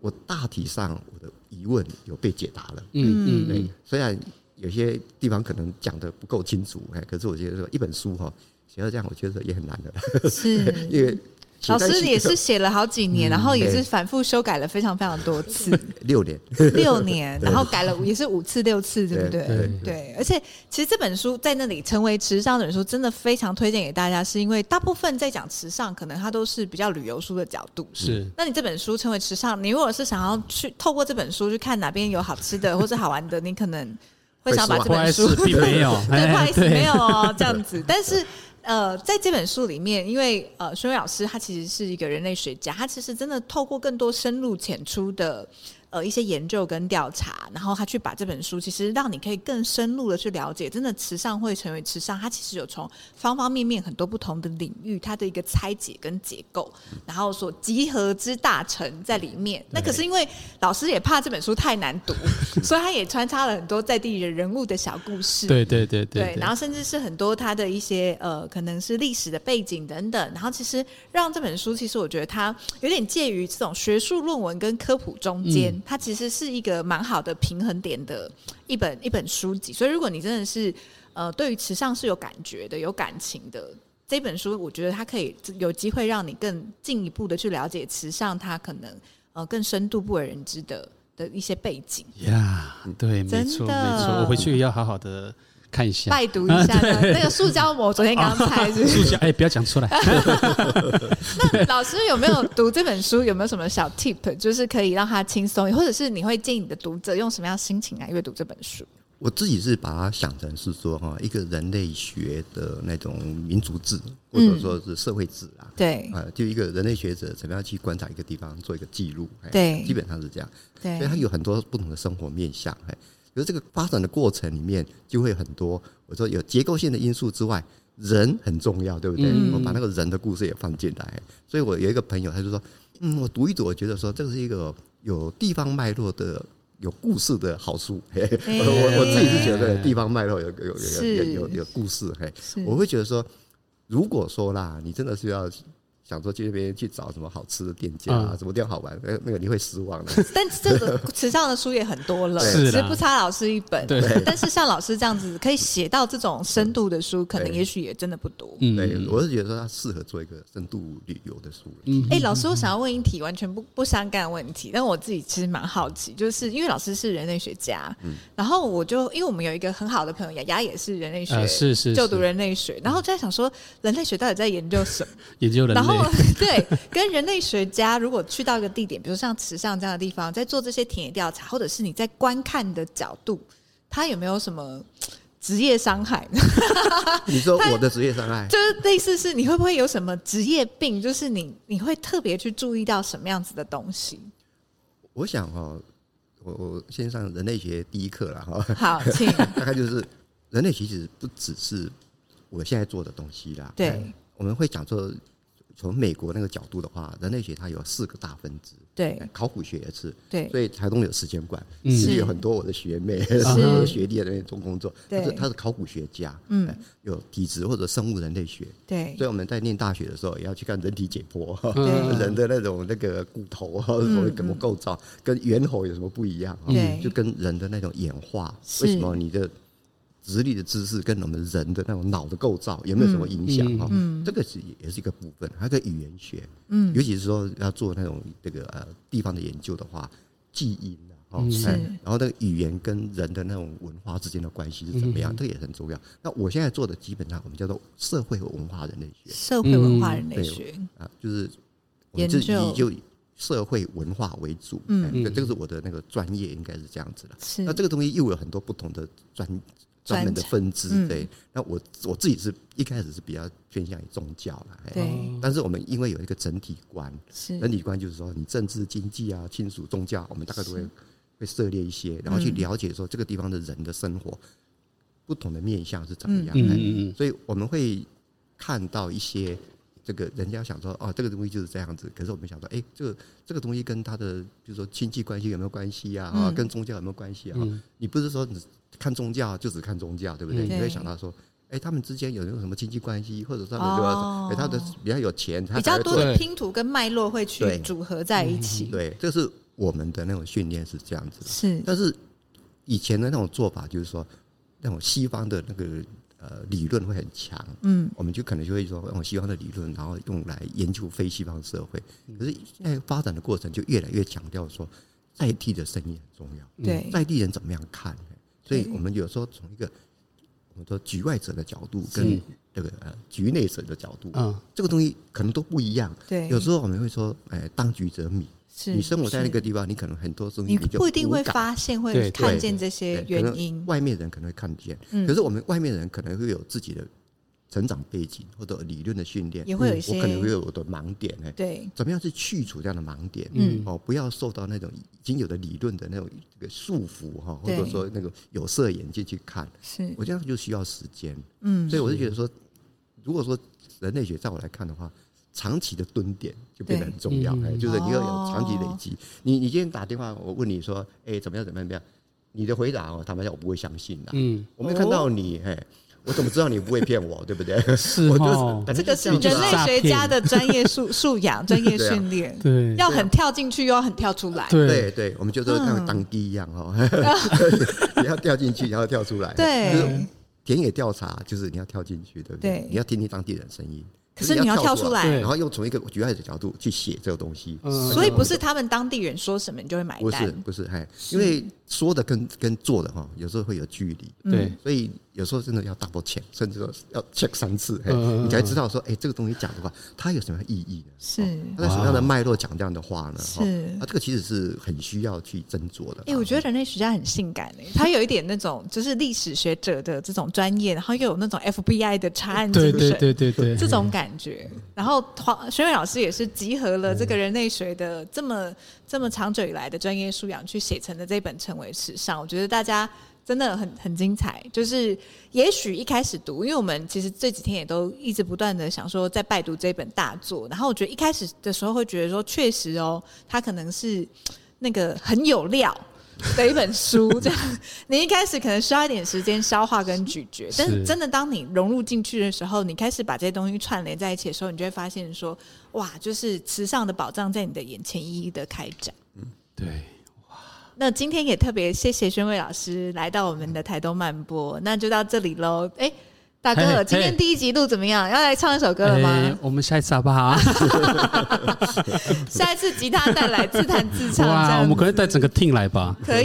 [0.00, 2.82] 我大体上我的疑问有被解答了。
[2.92, 4.18] 嗯嗯，对，虽然
[4.56, 8.32] 有些地方可能讲的不够清楚，哎，可是我觉得说一本书哈
[8.66, 10.28] 写到这样，我觉得也很难的。
[10.30, 11.18] 是， 因为。
[11.66, 16.40] 老师也是写了好几年，然后也是反复修改了非常非常多次， 六年，
[16.72, 19.70] 六年，然后改了也是五次六次，对不对？
[19.84, 27.86] 对，而且其实这本书在那里成为时尚这本书，真的非常推荐给大家，是因为大部分在讲时尚，可能它都是比较旅游书的角度。
[27.92, 33.98] 是，那你这本书成为时尚，你如果是想要去透过这本书去看哪边有好吃的或者好玩的，你可能
[34.42, 38.24] 会想把这本书并没有， 对，不好意思，没有哦，这样子， 但是。
[38.70, 45.44] 呃，在这本书里面，因为呃，孙伟老师他其实是一个人类学家，他其实真的透过更多深入浅出的。
[45.90, 56.72] 呃，一些研究跟调查，然后他去把这本书，其实让你可以更深入的去了解，真的慈善会成为慈善，它其实有从方方面面很多不同的领域，它的一个拆解跟结构，
[57.04, 59.66] 然后所集合之大成在里面。
[59.68, 60.28] 那可是因为
[60.60, 62.14] 老师也怕这本书太难读，
[62.62, 65.48] 所以他也穿插了很多在地的人物的小故事。
[65.50, 75.74] 对对对对，对，然后甚至是很多他的一些呃，可能是历史的背景等等，然后其实让这本书，其实我觉得它有点介于这种学术论文跟科普中间。
[75.74, 78.30] 嗯它其实是一个蛮好的平衡点的
[78.66, 80.72] 一本一本书籍，所以如果你真的是
[81.12, 83.72] 呃对于时尚是有感觉的、有感情的
[84.06, 88.90] 这本书，我觉得它可以有机会让你更进一步的去了解时尚，它可能
[89.32, 92.04] 呃更深度不为人知的的一些背景。
[92.22, 95.34] 呀，yeah, 对，没错没错，我回去要好好的。
[95.70, 99.88] 看一下，拜读一下 那个塑胶膜，昨天刚拆是 塑胶，哎，不要讲出来。
[101.52, 103.22] 那老师有没有读这本书？
[103.22, 108.84] 有没有什么小 tip，就是可以让他轻松，或者是你会建议你的读者用什么样心情来阅读这本书？
[109.18, 114.00] 我自己是把它想成是说哈，一个人类学的那种民族志，
[114.32, 115.68] 或者说是社会志啊。
[115.76, 119.28] 对啊，就一个人类学者怎么样去观察一个地方，做一个记录。
[119.52, 120.48] 对，基本上是这样。
[120.82, 122.74] 对，所以它有很多不同的生活面向。
[123.40, 125.82] 可是这个发展的过程里面，就会很多。
[126.04, 127.64] 我说有结构性的因素之外，
[127.96, 129.30] 人很重要，对不对？
[129.30, 131.22] 嗯、我把那个人的故事也放进来。
[131.48, 132.62] 所以我有一个朋友，他就说
[133.00, 134.74] ：“嗯，我读一读，我觉得说这个是一个
[135.04, 136.44] 有地方脉络的、
[136.80, 137.98] 有故事的好书。
[138.12, 142.12] 嘿”我我自己是觉得地方脉络有有有有有有有故事。
[142.18, 142.30] 嘿，
[142.66, 143.24] 我会觉得说，
[143.86, 145.50] 如果说啦，你真的是要。
[146.10, 149.00] 想说去那边去找什么好吃的店家啊，什么店好玩？
[149.00, 150.12] 那那个你会失望的。
[150.34, 153.86] 但这个池上的书也很多了， 其实不差老师一本。
[153.86, 154.02] 对。
[154.26, 158.56] 但是像老师这样子可以写到这种深度的书，可能也许也真的不多。
[158.60, 161.72] 嗯，对，我是觉得说他适合做一个深度旅游的书。
[161.84, 162.04] 嗯。
[162.10, 173.48] 哎，老师，我想要问一题完全不不相干的问题，但我自己其实蛮好奇，就是因为老师是人类学家，嗯，然后我就因为我们有一个很好的朋友雅雅也是人类学，是是就读人类学，然后就在想说
[173.82, 175.12] 人类学到底在研究什么？
[175.38, 175.99] 研究人类。
[176.38, 183.40] 对，跟人类学家如果去到一个地点，比如像池上这样的地方，在做这些田野调查，或者是你在观看的角度，
[183.88, 184.82] 他有没有什么
[185.40, 186.28] 职业伤害？
[187.26, 191.00] 你说我的职业伤害，就是类似是你会不会有什么职业病？
[191.00, 194.20] 就是你你会特别去注意到什么样子的东西？
[195.14, 195.80] 我想哦，
[196.44, 198.74] 我我先上人类学第一课了哈。
[198.74, 199.26] 好，请。
[199.56, 200.04] 大概就是
[200.50, 201.90] 人类学其实不只是
[202.50, 203.72] 我现在做的东西啦。
[203.74, 205.10] 对，我们会讲说。
[205.80, 213.40] 从美国那个角度的话，人类学它有四个大分支，对，考古学也是，对，所以台东有时间馆，是，是有很多我的学妹、是。
[213.86, 216.68] 学弟在那边做工作，对，他是考古学家，嗯，
[217.00, 221.86] 有体质或者生物人类学，对，所以我们在念大学的时候也要去看人体解剖，对，
[222.20, 226.58] 人的那种那个骨头什么怎么构造，跟猿猴有什么不一样？
[226.66, 229.48] 对，就跟人的那种演化，为什么你的？
[230.22, 233.66] 直立的姿势跟我们人的那种脑的构造有没有什么影响？
[233.78, 233.88] 哈？
[233.90, 240.10] 嗯嗯、这个是也是一个部分，还有个语言学，嗯，尤其是说要做那种这个呃地方的研究的话，
[240.52, 240.96] 记忆
[241.30, 241.66] 哦，是，
[242.02, 246.00] 然后那个语言跟人的那种文化之间的关系是怎么样，嗯、这个也很重要。
[246.22, 250.74] 那我现在做的基本上我们叫做社会和文化人类学，社会文化人类学。
[250.98, 251.48] 啊，就是
[252.10, 252.98] 我们自己就以
[253.36, 257.36] 社会文化为主，嗯，这个是我的那个专业应该是这样子的。
[257.38, 259.48] 是，那这个东西又有很多不同的专。
[260.10, 260.88] 专门的分支。
[260.90, 264.78] 嗯、对，那我我自己是一开始是比较偏向于宗教啦。
[264.92, 270.86] 对，但是我们因为有一个整体观，是整体观就是说，你政治、经济啊、亲属、宗教，我们大概都会
[271.38, 274.38] 会涉猎一些，然后去了解说这个地方的人的生活
[275.26, 276.74] 不同的面向是怎么样的。
[276.74, 277.14] 嗯嗯嗯。
[277.14, 278.04] 所以我们会
[278.56, 279.56] 看到一些。
[280.02, 282.10] 这个人家想说哦，这个东西就是这样子。
[282.16, 286.26] 可是我们想说，哎，这个这个东西跟他的，比如说亲戚关系有没有关系啊？
[286.28, 287.58] 啊，跟宗教有没有关系啊？
[287.98, 288.58] 你不是说你
[288.98, 290.66] 看宗教就只看宗教，对不对？
[290.66, 291.32] 你会想到说，
[291.68, 298.84] 哎，他们之间有没有什么亲戚关系，或者他们说，哎，他的比较有钱，他比较多的拼图跟脉络会去组合在一起。
[298.86, 301.46] 对，这是我们的那种训练是这样子。
[301.46, 302.14] 是，但是
[302.84, 304.26] 以前的那种做法就是说，
[304.80, 305.86] 那种西方的那个。
[306.42, 312.02] 呃，理论会很强，嗯，我们就可能就会说用西方的理论，然后用来研究非西方社会。
[312.38, 314.88] 可是现在发展的过程就越来越强调说，
[315.34, 318.16] 在地的声音很重要，对，在地人怎么样看？
[318.70, 319.90] 所以我们有时候从一个
[320.74, 322.40] 我们说局外者的角度跟
[322.72, 326.14] 这个呃局内者的角度，嗯，这个东西可能都不一样。
[326.28, 328.46] 对，有时候我们会说，哎，当局者迷。
[328.72, 333.84] 是你生活在那个地方，你可能很多东西你不一定会发现、会看见这些原因。
[333.86, 334.96] 外面人可能会看见，
[335.26, 337.04] 可是我们外面人可能会有自己的
[337.70, 340.16] 成长背景或者理论的训练，也会有一些。
[340.16, 343.48] 我可能会有我的盲点，哎，对，怎么样去去除这样的盲点？
[343.54, 349.66] 嗯，哦，不要受到那种已经有的理论的那种这个束缚哈，或者说那个有色眼镜去看。
[349.80, 351.36] 是，我这样就需要时间。
[351.60, 352.48] 嗯，所以我就觉得说，
[353.22, 353.56] 如果说
[354.00, 355.10] 人类学在我来看的话。
[355.52, 359.16] 长期的蹲点就变得很重要，哎，就是你要有长期累积。
[359.42, 362.02] 你你今天打电话，我问你说，哎，怎么样怎么样怎么样？
[362.52, 364.30] 你的回答哦，坦白讲，我不会相信的。
[364.34, 365.86] 嗯，我没看到你，哎，
[366.26, 367.42] 我怎么知道你不会骗我？
[367.46, 367.80] 对不对？
[367.96, 372.56] 是哦，这个是人类学家的专业素素养、专业训练。
[372.62, 374.66] 对，要很跳进去，又要很跳出来。
[374.68, 376.94] 对对，我们就说像当地一样哦，
[378.22, 379.52] 你要跳进去，然后跳出来。
[379.54, 380.26] 对，
[380.64, 382.86] 田野调查就是你要跳进去，对不对？
[382.90, 384.04] 你要听听当地人声音。
[384.36, 387.78] 可是你要跳出来，然后又从一个局外的角度去写这个东西，
[388.12, 395.10] 所以不是他们当地人说什么你就会买单，不是不是，哎，因为说的跟跟做的哈，有时候会有距离，对，所以。
[395.40, 398.00] 有时候真的要 double check，甚至说要 check 三次，
[398.44, 401.12] 你才知道说，哎，这个东西讲的话，它有什么意义呢？
[401.18, 401.42] 是
[401.76, 403.40] 它在什么样的脉络讲这样的话呢？
[403.42, 403.62] 是
[403.98, 406.22] 啊，这个其实是很需要去斟酌的。
[406.26, 414.70] 哎，我觉得人类学家很性感诶，他有一点那种就是历史学者的这种专业，然后又有那种 FBI 的查案精神，对对对对，这种感觉。
[414.94, 418.70] 然后黄学伟老师也是集合了这个人类学的这么
[419.08, 422.38] 这么长久以来的专业素养，去写成的这本成为史上。
[422.38, 423.08] 我觉得大家。
[423.44, 425.16] 真的很很精彩，就是
[425.50, 434.26] 也许一开始读，因为我们其实这几天也都一直不断的想说在拜读这本大作，然后我觉得一开始的时候会觉得说，确实哦，它可能是
[434.78, 435.92] 那个很有料
[436.56, 437.58] 的一本书，这样
[438.06, 445.56] 你一开始可能需要一点时间消化跟咀嚼，但是真的当你融入进去的时候，你开始把这些东西串联在一起的时候，你就会发现说，
[445.92, 449.12] 哇，就是慈善的宝藏在你的眼前一一的开展。
[451.00, 455.90] 那今天也特别谢谢宣伟老师来到我们的台东漫播，那就到这里喽。
[455.96, 456.12] 哎、欸，
[456.60, 458.28] 大哥，嘿嘿今天第一集录怎么样？
[458.28, 459.30] 要来唱一首歌了吗？
[459.32, 460.54] 欸、我们下一次好不好？
[462.50, 464.44] 下一次吉他带来自弹自唱。
[464.52, 466.14] 哇，我们可以带整个 team 来吧？
[466.22, 466.44] 可以。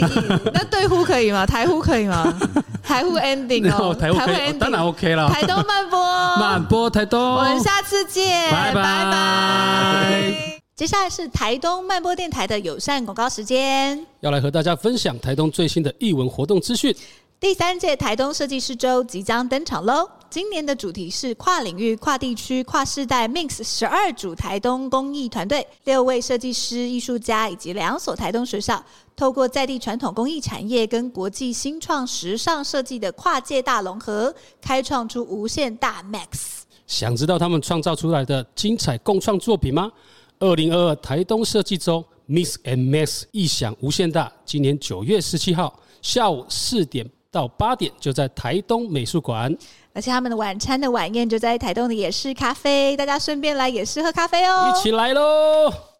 [0.54, 1.44] 那对呼可以吗？
[1.44, 2.24] 台呼可以吗？
[2.82, 5.28] 台呼 ending 哦，台呼 ending 当然 OK 了。
[5.28, 6.00] 台东漫播，
[6.38, 8.82] 漫播台东，我们下次见，拜拜。
[8.82, 10.55] 拜拜。
[10.76, 16.94] 接下来是台东漫播电台的友善广告时间，要来和大家分享台东最新的艺文活动资讯。
[17.40, 20.06] 第三届台东设计师周即将登场喽！
[20.28, 28.84] 今年的主题是跨领域、跨地区、跨世代 Mix 十二组台东公益团队，六位设计师、艺术家以及两所台东学校，
[29.16, 36.64] 透过在地传统工艺产业跟国际新创时尚设计的跨界大融合，开创出无限大 Max。
[36.86, 39.90] 想知道他们创造出来的精彩共创作品吗？
[40.38, 44.30] 二零二二台东设计周，Mix and Max 异想无限大。
[44.44, 49.56] 今年九月十七号下午四点到八点，就在台东美术馆。
[49.94, 54.70] 而且他们的晚餐的晚宴就在台东的野式咖啡，大家顺便来野式喝咖啡哦。
[54.70, 55.72] 一起来喽！